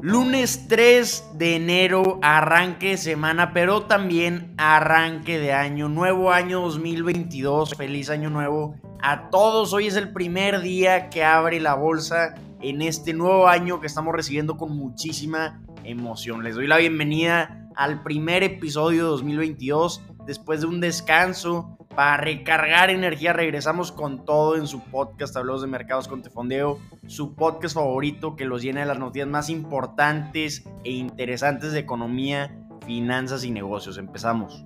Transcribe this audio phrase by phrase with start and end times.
[0.00, 5.88] Lunes 3 de enero, arranque de semana, pero también arranque de año.
[5.88, 7.74] Nuevo año 2022.
[7.74, 9.72] Feliz año nuevo a todos.
[9.72, 14.14] Hoy es el primer día que abre la bolsa en este nuevo año que estamos
[14.14, 16.44] recibiendo con muchísima emoción.
[16.44, 22.90] Les doy la bienvenida al primer episodio de 2022 después de un descanso para recargar
[22.90, 26.78] energía, regresamos con todo en su podcast Hablamos de Mercados con Tefondeo,
[27.08, 32.56] su podcast favorito que los llena de las noticias más importantes e interesantes de economía,
[32.86, 33.98] finanzas y negocios.
[33.98, 34.64] Empezamos.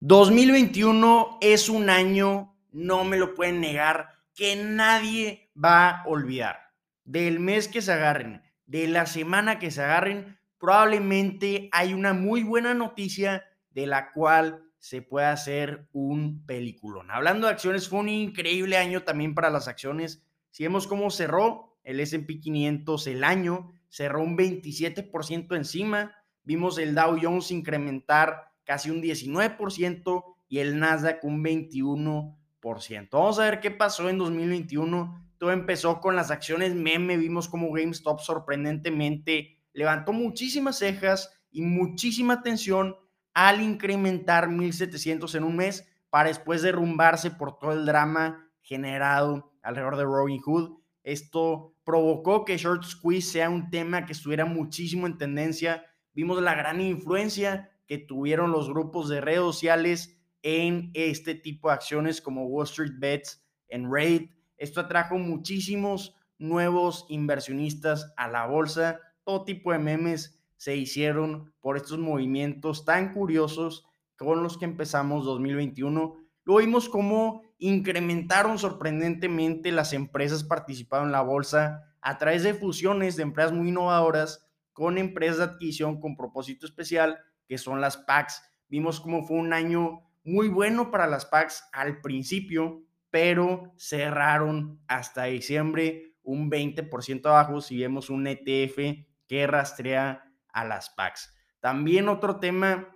[0.00, 6.70] 2021 es un año, no me lo pueden negar, que nadie va a olvidar.
[7.04, 12.42] Del mes que se agarren, de la semana que se agarren, probablemente hay una muy
[12.42, 17.10] buena noticia de la cual se puede hacer un peliculón.
[17.10, 20.24] Hablando de acciones, fue un increíble año también para las acciones.
[20.50, 26.16] Si vemos cómo cerró el SP 500 el año, cerró un 27% encima.
[26.44, 33.08] Vimos el Dow Jones incrementar casi un 19% y el Nasdaq un 21%.
[33.12, 35.28] Vamos a ver qué pasó en 2021.
[35.36, 37.18] Todo empezó con las acciones meme.
[37.18, 42.96] Vimos como GameStop sorprendentemente levantó muchísimas cejas y muchísima atención
[43.34, 49.96] al incrementar 1.700 en un mes para después derrumbarse por todo el drama generado alrededor
[49.96, 50.78] de Robin Hood.
[51.02, 55.84] Esto provocó que Short Squeeze sea un tema que estuviera muchísimo en tendencia.
[56.12, 61.74] Vimos la gran influencia que tuvieron los grupos de redes sociales en este tipo de
[61.74, 64.30] acciones como Wall Street Bets en Raid.
[64.56, 71.76] Esto atrajo muchísimos nuevos inversionistas a la bolsa todo tipo de memes se hicieron por
[71.76, 73.86] estos movimientos tan curiosos
[74.16, 76.16] con los que empezamos 2021.
[76.44, 83.16] Lo vimos cómo incrementaron sorprendentemente las empresas participaron en la bolsa a través de fusiones
[83.16, 88.42] de empresas muy innovadoras con empresas de adquisición con propósito especial, que son las PACs.
[88.68, 95.24] Vimos cómo fue un año muy bueno para las PACs al principio, pero cerraron hasta
[95.24, 97.60] diciembre un 20% abajo.
[97.60, 98.78] Si vemos un ETF
[99.26, 101.34] que rastrea a las PACs.
[101.60, 102.88] También otro tema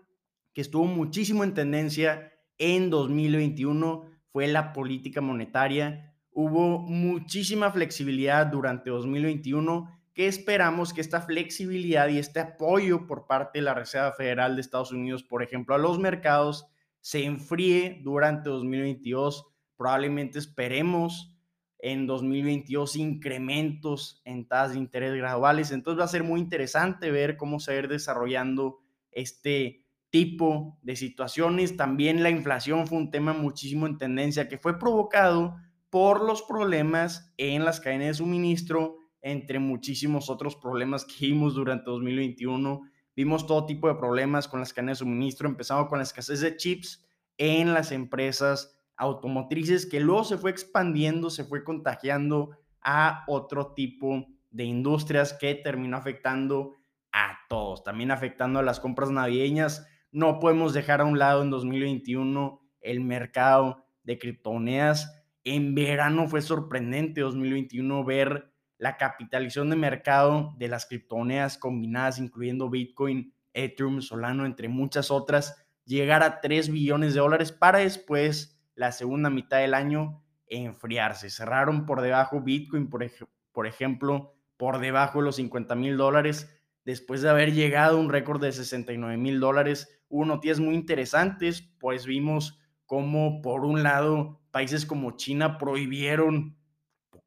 [0.52, 6.14] que estuvo muchísimo en tendencia en 2021 fue la política monetaria.
[6.30, 13.60] Hubo muchísima flexibilidad durante 2021 que esperamos que esta flexibilidad y este apoyo por parte
[13.60, 16.66] de la Reserva Federal de Estados Unidos, por ejemplo, a los mercados,
[17.00, 19.46] se enfríe durante 2022.
[19.76, 21.37] Probablemente esperemos
[21.78, 25.70] en 2022 incrementos en tasas de interés graduales.
[25.70, 28.80] Entonces va a ser muy interesante ver cómo se va desarrollando
[29.10, 31.76] este tipo de situaciones.
[31.76, 35.56] También la inflación fue un tema muchísimo en tendencia que fue provocado
[35.90, 41.90] por los problemas en las cadenas de suministro, entre muchísimos otros problemas que vimos durante
[41.90, 42.82] 2021.
[43.16, 46.56] Vimos todo tipo de problemas con las cadenas de suministro, empezando con la escasez de
[46.56, 47.04] chips
[47.36, 52.50] en las empresas automotrices que luego se fue expandiendo, se fue contagiando
[52.82, 56.74] a otro tipo de industrias que terminó afectando
[57.12, 59.86] a todos, también afectando a las compras navideñas.
[60.10, 65.22] No podemos dejar a un lado en 2021 el mercado de criptomonedas.
[65.44, 72.70] En verano fue sorprendente 2021 ver la capitalización de mercado de las criptomonedas combinadas, incluyendo
[72.70, 78.92] Bitcoin, Ethereum, Solano, entre muchas otras, llegar a 3 billones de dólares para después la
[78.92, 81.30] segunda mitad del año enfriarse.
[81.30, 83.04] Cerraron por debajo Bitcoin, por,
[83.52, 86.48] por ejemplo, por debajo de los 50 mil dólares,
[86.84, 90.00] después de haber llegado a un récord de 69 mil dólares.
[90.08, 96.56] Hubo noticias muy interesantes, pues vimos cómo, por un lado, países como China prohibieron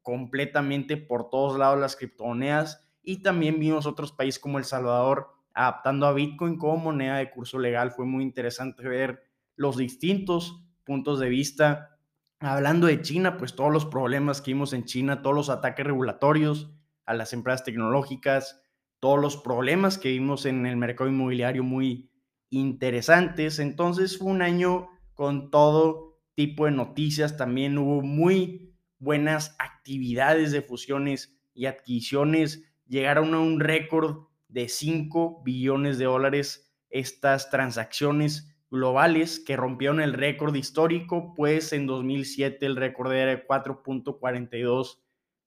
[0.00, 6.06] completamente por todos lados las criptomonedas y también vimos otros países como El Salvador adaptando
[6.06, 7.90] a Bitcoin como moneda de curso legal.
[7.90, 9.22] Fue muy interesante ver
[9.54, 11.98] los distintos puntos de vista.
[12.40, 16.72] Hablando de China, pues todos los problemas que vimos en China, todos los ataques regulatorios
[17.06, 18.62] a las empresas tecnológicas,
[19.00, 22.10] todos los problemas que vimos en el mercado inmobiliario muy
[22.50, 23.58] interesantes.
[23.58, 27.36] Entonces fue un año con todo tipo de noticias.
[27.36, 32.64] También hubo muy buenas actividades de fusiones y adquisiciones.
[32.86, 40.14] Llegaron a un récord de 5 billones de dólares estas transacciones globales que rompieron el
[40.14, 44.98] récord histórico, pues en 2007 el récord era de 4.42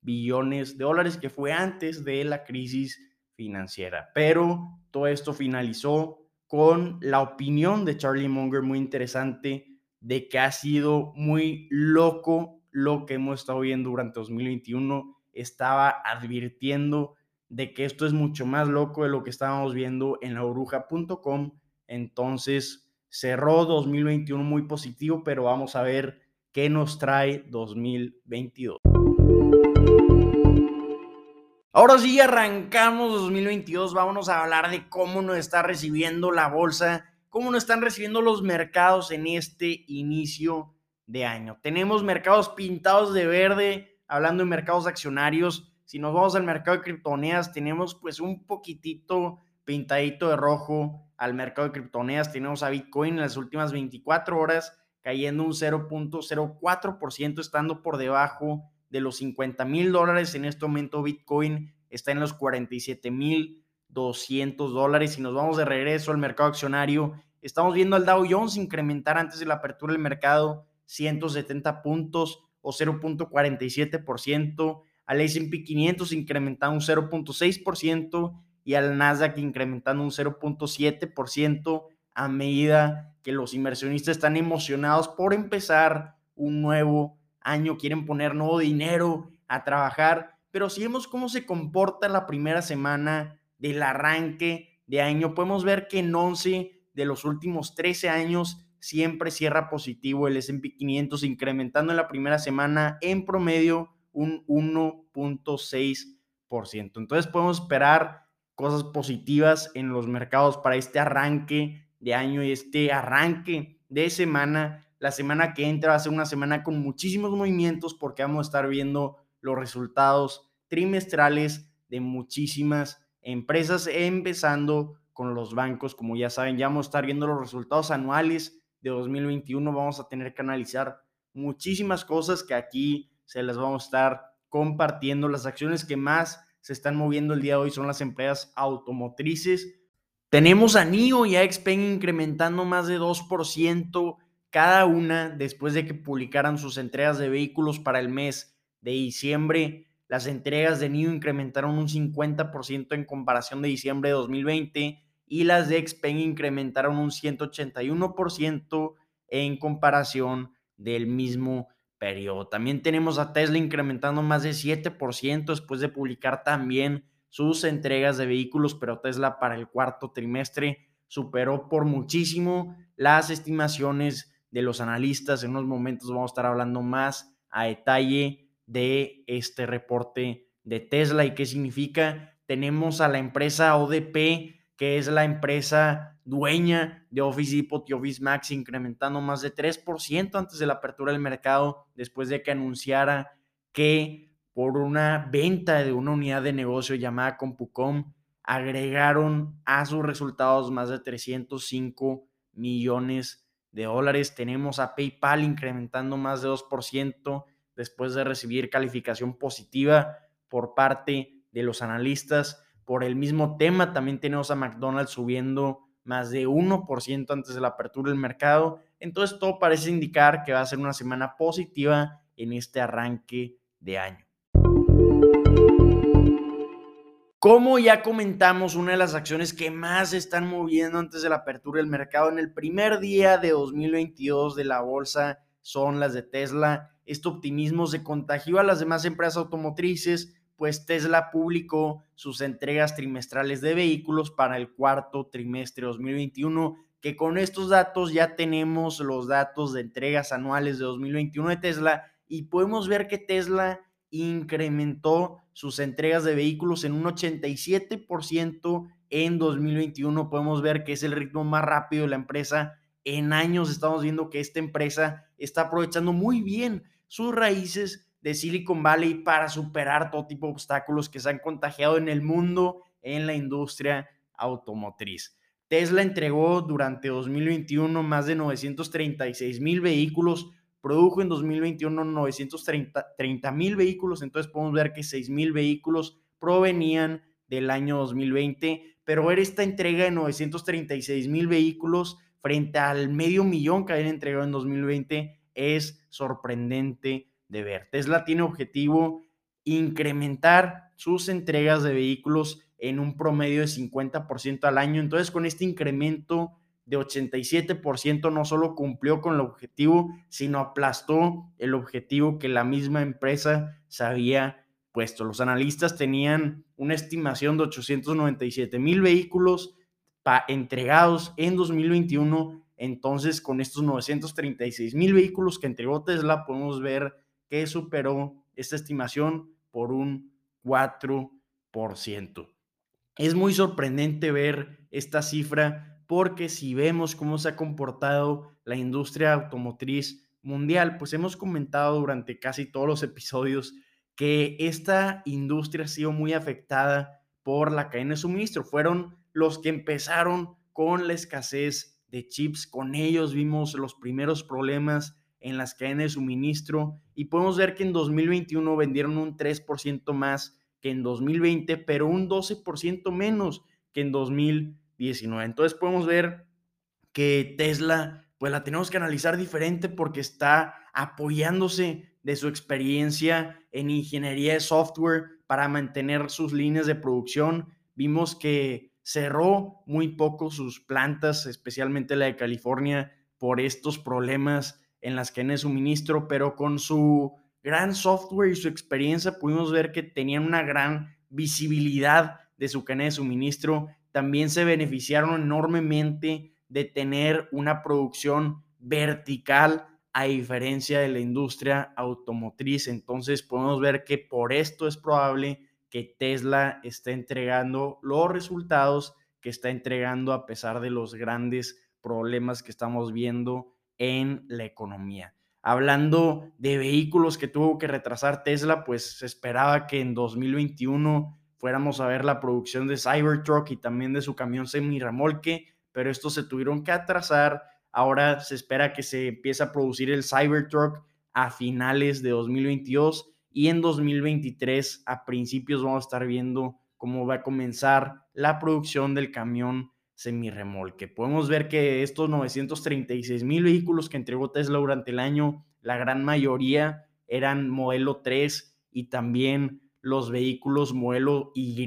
[0.01, 3.01] billones de dólares, que fue antes de la crisis
[3.33, 4.11] financiera.
[4.13, 10.51] Pero todo esto finalizó con la opinión de Charlie Munger muy interesante de que ha
[10.51, 15.17] sido muy loco lo que hemos estado viendo durante 2021.
[15.33, 17.15] estaba advirtiendo
[17.49, 20.43] de que esto es mucho más loco de lo que estábamos viendo en la
[21.87, 22.84] Entonces
[23.17, 26.19] cerró 2021 muy positivo, pero vamos a ver
[26.51, 28.79] qué nos trae 2022.
[31.71, 33.93] Ahora sí, arrancamos 2022.
[33.93, 38.41] Vámonos a hablar de cómo nos está recibiendo la bolsa, cómo nos están recibiendo los
[38.41, 40.73] mercados en este inicio
[41.05, 41.57] de año.
[41.61, 45.71] Tenemos mercados pintados de verde, hablando de mercados accionarios.
[45.85, 51.33] Si nos vamos al mercado de criptomonedas, tenemos pues un poquitito pintadito de rojo al
[51.33, 52.31] mercado de criptomonedas.
[52.31, 59.01] Tenemos a Bitcoin en las últimas 24 horas cayendo un 0.04%, estando por debajo de
[59.01, 60.33] los 50 mil dólares.
[60.35, 65.13] En este momento Bitcoin está en los 47 mil 200 dólares.
[65.13, 69.39] Si nos vamos de regreso al mercado accionario, estamos viendo al Dow Jones incrementar antes
[69.39, 78.41] de la apertura del mercado 170 puntos o 0.47%, al S&P 500 incrementando un 0.6%
[78.65, 81.85] y al Nasdaq incrementando un 0.7%
[82.15, 88.59] a medida que los inversionistas están emocionados por empezar un nuevo año, quieren poner nuevo
[88.59, 95.01] dinero a trabajar, pero si vemos cómo se comporta la primera semana del arranque de
[95.01, 100.35] año, podemos ver que en 11 de los últimos 13 años siempre cierra positivo el
[100.37, 106.91] S&P 500, incrementando en la primera semana en promedio un 1.6%.
[106.95, 108.24] Entonces podemos esperar
[108.55, 114.87] cosas positivas en los mercados para este arranque de año y este arranque de semana.
[114.99, 118.49] La semana que entra va a ser una semana con muchísimos movimientos porque vamos a
[118.49, 125.95] estar viendo los resultados trimestrales de muchísimas empresas, empezando con los bancos.
[125.95, 129.73] Como ya saben, ya vamos a estar viendo los resultados anuales de 2021.
[129.73, 131.01] Vamos a tener que analizar
[131.33, 135.27] muchísimas cosas que aquí se las vamos a estar compartiendo.
[135.27, 139.75] Las acciones que más se están moviendo el día de hoy son las empresas automotrices.
[140.31, 144.17] Tenemos a NIO y a Xpeng incrementando más de 2%
[144.49, 149.85] cada una después de que publicaran sus entregas de vehículos para el mes de diciembre.
[150.07, 155.69] Las entregas de NIO incrementaron un 50% en comparación de diciembre de 2020 y las
[155.69, 158.93] de Xpeng incrementaron un 181%
[159.27, 162.47] en comparación del mismo periodo.
[162.47, 168.25] También tenemos a Tesla incrementando más de 7% después de publicar también sus entregas de
[168.25, 175.43] vehículos, pero Tesla para el cuarto trimestre superó por muchísimo las estimaciones de los analistas.
[175.43, 181.25] En unos momentos vamos a estar hablando más a detalle de este reporte de Tesla
[181.25, 182.39] y qué significa.
[182.45, 188.21] Tenemos a la empresa ODP que es la empresa dueña de Office Depot y Office
[188.21, 193.37] Max, incrementando más de 3% antes de la apertura del mercado, después de que anunciara
[193.71, 200.71] que por una venta de una unidad de negocio llamada CompuCom, agregaron a sus resultados
[200.71, 204.35] más de 305 millones de dólares.
[204.35, 207.45] Tenemos a PayPal incrementando más de 2%
[207.75, 213.93] después de recibir calificación positiva por parte de los analistas por el mismo tema.
[213.93, 218.79] También tenemos a McDonald's subiendo más de 1% antes de la apertura del mercado.
[218.99, 223.97] Entonces todo parece indicar que va a ser una semana positiva en este arranque de
[223.97, 224.25] año.
[227.39, 231.35] Como ya comentamos, una de las acciones que más se están moviendo antes de la
[231.35, 236.23] apertura del mercado en el primer día de 2022 de la bolsa son las de
[236.23, 236.95] Tesla.
[237.05, 243.61] Este optimismo se contagió a las demás empresas automotrices pues Tesla publicó sus entregas trimestrales
[243.61, 249.73] de vehículos para el cuarto trimestre 2021, que con estos datos ya tenemos los datos
[249.73, 256.23] de entregas anuales de 2021 de Tesla y podemos ver que Tesla incrementó sus entregas
[256.23, 260.29] de vehículos en un 87% en 2021.
[260.29, 262.79] Podemos ver que es el ritmo más rápido de la empresa.
[263.03, 268.81] En años estamos viendo que esta empresa está aprovechando muy bien sus raíces de Silicon
[268.81, 273.27] Valley para superar todo tipo de obstáculos que se han contagiado en el mundo en
[273.27, 275.37] la industria automotriz.
[275.67, 280.49] Tesla entregó durante 2021 más de 936 mil vehículos,
[280.81, 287.69] produjo en 2021 930 mil vehículos, entonces podemos ver que 6 mil vehículos provenían del
[287.69, 293.93] año 2020, pero ver esta entrega de 936 mil vehículos frente al medio millón que
[293.93, 297.87] habían entregado en 2020 es sorprendente de ver.
[297.91, 299.23] Tesla tiene objetivo
[299.63, 305.01] incrementar sus entregas de vehículos en un promedio de 50% al año.
[305.01, 311.73] Entonces, con este incremento de 87% no solo cumplió con el objetivo, sino aplastó el
[311.73, 315.25] objetivo que la misma empresa se había puesto.
[315.25, 319.75] Los analistas tenían una estimación de 897 mil vehículos
[320.47, 322.63] entregados en 2021.
[322.77, 327.24] Entonces, con estos 936 mil vehículos que entregó Tesla, podemos ver
[327.67, 330.33] superó esta estimación por un
[330.63, 332.49] 4%.
[333.17, 339.33] Es muy sorprendente ver esta cifra porque si vemos cómo se ha comportado la industria
[339.33, 343.73] automotriz mundial, pues hemos comentado durante casi todos los episodios
[344.15, 348.63] que esta industria ha sido muy afectada por la cadena de suministro.
[348.63, 352.67] Fueron los que empezaron con la escasez de chips.
[352.67, 357.83] Con ellos vimos los primeros problemas en las cadenas de suministro y podemos ver que
[357.83, 364.11] en 2021 vendieron un 3% más que en 2020, pero un 12% menos que en
[364.11, 365.45] 2019.
[365.45, 366.45] Entonces podemos ver
[367.13, 373.89] que Tesla, pues la tenemos que analizar diferente porque está apoyándose de su experiencia en
[373.89, 377.69] ingeniería de software para mantener sus líneas de producción.
[377.95, 385.15] Vimos que cerró muy poco sus plantas, especialmente la de California, por estos problemas en
[385.15, 390.01] las que de suministro, pero con su gran software y su experiencia pudimos ver que
[390.01, 393.87] tenían una gran visibilidad de su cadena de suministro.
[394.11, 402.87] También se beneficiaron enormemente de tener una producción vertical a diferencia de la industria automotriz.
[402.87, 409.49] Entonces podemos ver que por esto es probable que Tesla esté entregando los resultados que
[409.49, 415.35] está entregando a pesar de los grandes problemas que estamos viendo en la economía.
[415.61, 421.99] Hablando de vehículos que tuvo que retrasar Tesla, pues se esperaba que en 2021 fuéramos
[421.99, 426.43] a ver la producción de Cybertruck y también de su camión semi-remolque, pero estos se
[426.43, 427.63] tuvieron que atrasar.
[427.91, 433.69] Ahora se espera que se empiece a producir el Cybertruck a finales de 2022 y
[433.69, 439.31] en 2023 a principios vamos a estar viendo cómo va a comenzar la producción del
[439.31, 441.07] camión semirremolque.
[441.07, 446.23] Podemos ver que estos 936 mil vehículos que entregó Tesla durante el año, la gran
[446.23, 451.85] mayoría eran modelo 3 y también los vehículos modelo Y.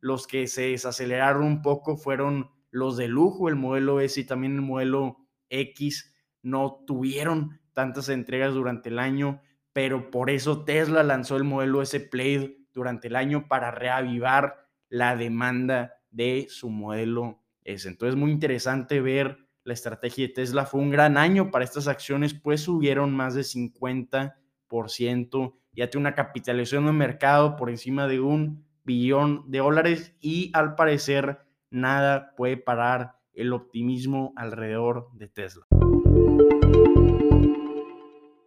[0.00, 4.56] Los que se desaceleraron un poco fueron los de lujo, el modelo S y también
[4.56, 5.18] el modelo
[5.48, 6.12] X.
[6.42, 9.40] No tuvieron tantas entregas durante el año,
[9.72, 15.16] pero por eso Tesla lanzó el modelo S Plaid durante el año para reavivar la
[15.16, 17.86] demanda de su modelo es.
[17.86, 20.66] Entonces, muy interesante ver la estrategia de Tesla.
[20.66, 25.54] Fue un gran año para estas acciones, pues subieron más de 50%.
[25.72, 30.74] Ya tiene una capitalización de mercado por encima de un billón de dólares y al
[30.74, 31.40] parecer
[31.70, 35.66] nada puede parar el optimismo alrededor de Tesla.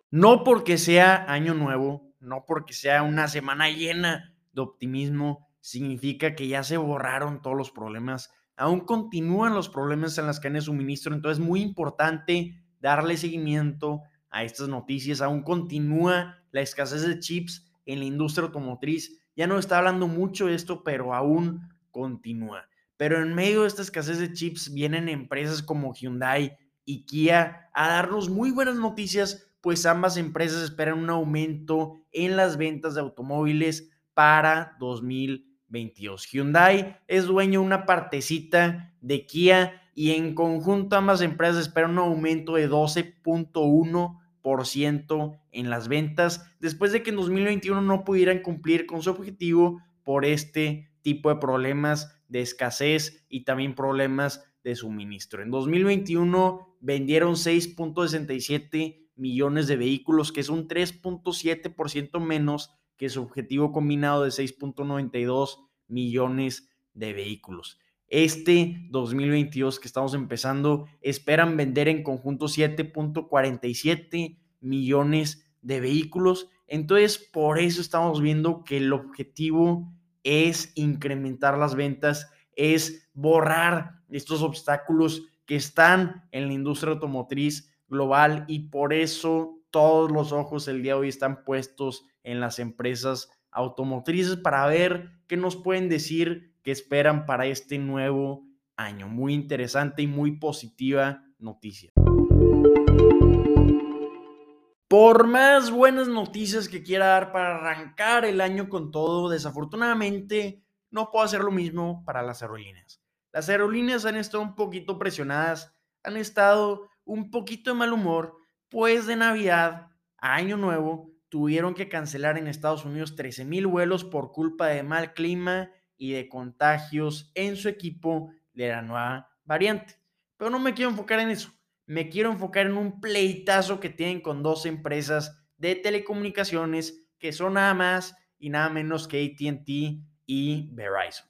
[0.09, 6.47] No porque sea año nuevo, no porque sea una semana llena de optimismo, significa que
[6.47, 11.13] ya se borraron todos los problemas aún continúan los problemas en las cadenas de suministro,
[11.13, 17.71] entonces es muy importante darle seguimiento a estas noticias, aún continúa la escasez de chips
[17.85, 22.67] en la industria automotriz, ya no está hablando mucho de esto, pero aún continúa.
[22.97, 27.87] Pero en medio de esta escasez de chips vienen empresas como Hyundai y Kia a
[27.89, 33.91] darnos muy buenas noticias, pues ambas empresas esperan un aumento en las ventas de automóviles
[34.13, 35.46] para 2020.
[35.69, 36.27] 22.
[36.27, 41.99] Hyundai es dueño de una partecita de Kia y en conjunto ambas empresas esperan un
[41.99, 49.01] aumento de 12.1% en las ventas después de que en 2021 no pudieran cumplir con
[49.01, 55.41] su objetivo por este tipo de problemas de escasez y también problemas de suministro.
[55.41, 63.71] En 2021 vendieron 6.67 millones de vehículos, que es un 3.7% menos que su objetivo
[63.71, 67.79] combinado de 6.92 millones de vehículos.
[68.07, 76.49] Este 2022 que estamos empezando, esperan vender en conjunto 7.47 millones de vehículos.
[76.67, 79.91] Entonces, por eso estamos viendo que el objetivo
[80.23, 88.45] es incrementar las ventas, es borrar estos obstáculos que están en la industria automotriz global
[88.47, 93.29] y por eso todos los ojos el día de hoy están puestos en las empresas
[93.51, 99.07] automotrices para ver qué nos pueden decir que esperan para este nuevo año.
[99.07, 101.93] Muy interesante y muy positiva noticia.
[104.89, 111.11] Por más buenas noticias que quiera dar para arrancar el año con todo, desafortunadamente no
[111.11, 113.01] puedo hacer lo mismo para las aerolíneas.
[113.31, 118.35] Las aerolíneas han estado un poquito presionadas, han estado un poquito de mal humor,
[118.67, 124.03] pues de Navidad a Año Nuevo tuvieron que cancelar en Estados Unidos 13 mil vuelos
[124.03, 129.95] por culpa de mal clima y de contagios en su equipo de la nueva variante.
[130.37, 131.51] Pero no me quiero enfocar en eso.
[131.85, 137.53] Me quiero enfocar en un pleitazo que tienen con dos empresas de telecomunicaciones que son
[137.53, 139.69] nada más y nada menos que ATT
[140.25, 141.27] y Verizon.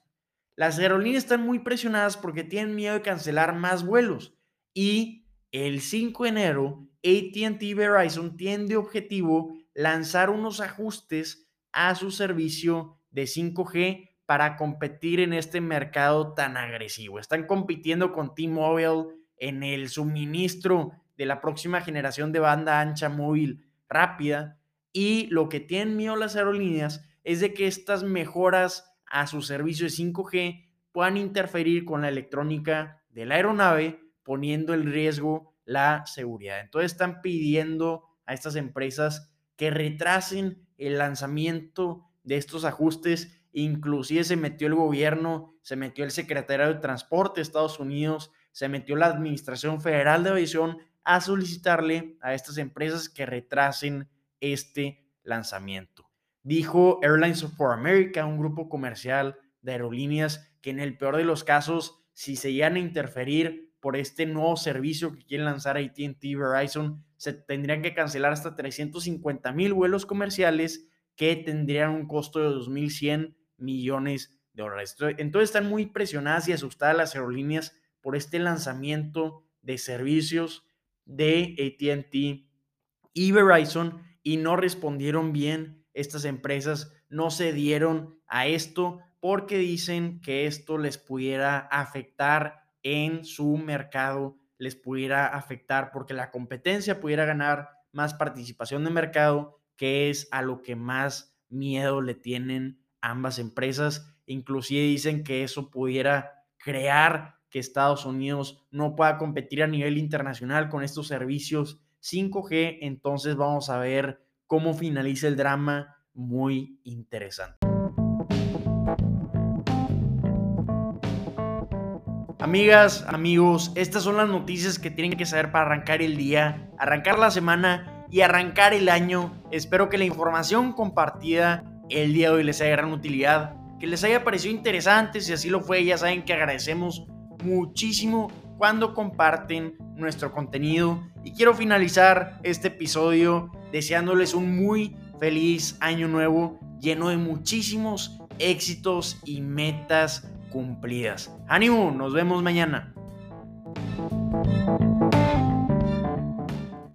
[0.56, 4.34] Las aerolíneas están muy presionadas porque tienen miedo de cancelar más vuelos
[4.74, 11.94] y el 5 de enero ATT y Verizon tienen de objetivo lanzar unos ajustes a
[11.94, 17.20] su servicio de 5G para competir en este mercado tan agresivo.
[17.20, 19.04] Están compitiendo con T-Mobile
[19.36, 24.58] en el suministro de la próxima generación de banda ancha móvil rápida
[24.92, 29.86] y lo que tienen miedo las aerolíneas es de que estas mejoras a su servicio
[29.86, 36.58] de 5G puedan interferir con la electrónica de la aeronave, poniendo en riesgo la seguridad.
[36.58, 43.42] Entonces están pidiendo a estas empresas que retrasen el lanzamiento de estos ajustes.
[43.52, 48.68] Inclusive se metió el gobierno, se metió el secretario de Transporte de Estados Unidos, se
[48.68, 54.08] metió la Administración Federal de Aviación a solicitarle a estas empresas que retrasen
[54.40, 56.08] este lanzamiento.
[56.44, 61.42] Dijo Airlines for America, un grupo comercial de aerolíneas, que en el peor de los
[61.42, 67.04] casos, si se llegan a interferir por este nuevo servicio que quieren lanzar ATT Verizon,
[67.18, 73.36] se tendrían que cancelar hasta 350 mil vuelos comerciales que tendrían un costo de 2.100
[73.58, 74.96] millones de dólares.
[75.18, 80.64] Entonces están muy presionadas y asustadas las aerolíneas por este lanzamiento de servicios
[81.04, 82.48] de ATT
[83.12, 90.20] y Verizon y no respondieron bien estas empresas, no se dieron a esto porque dicen
[90.20, 97.24] que esto les pudiera afectar en su mercado les pudiera afectar porque la competencia pudiera
[97.24, 103.38] ganar más participación de mercado, que es a lo que más miedo le tienen ambas
[103.38, 104.14] empresas.
[104.26, 110.68] Inclusive dicen que eso pudiera crear que Estados Unidos no pueda competir a nivel internacional
[110.68, 112.78] con estos servicios 5G.
[112.82, 115.96] Entonces vamos a ver cómo finaliza el drama.
[116.12, 117.67] Muy interesante.
[122.40, 127.18] Amigas, amigos, estas son las noticias que tienen que saber para arrancar el día, arrancar
[127.18, 129.32] la semana y arrancar el año.
[129.50, 134.04] Espero que la información compartida el día de hoy les haya gran utilidad, que les
[134.04, 135.20] haya parecido interesante.
[135.20, 137.08] Si así lo fue, ya saben que agradecemos
[137.42, 141.02] muchísimo cuando comparten nuestro contenido.
[141.24, 149.20] Y quiero finalizar este episodio deseándoles un muy feliz año nuevo lleno de muchísimos éxitos
[149.24, 151.30] y metas cumplidas.
[151.48, 152.92] Ánimo, nos vemos mañana.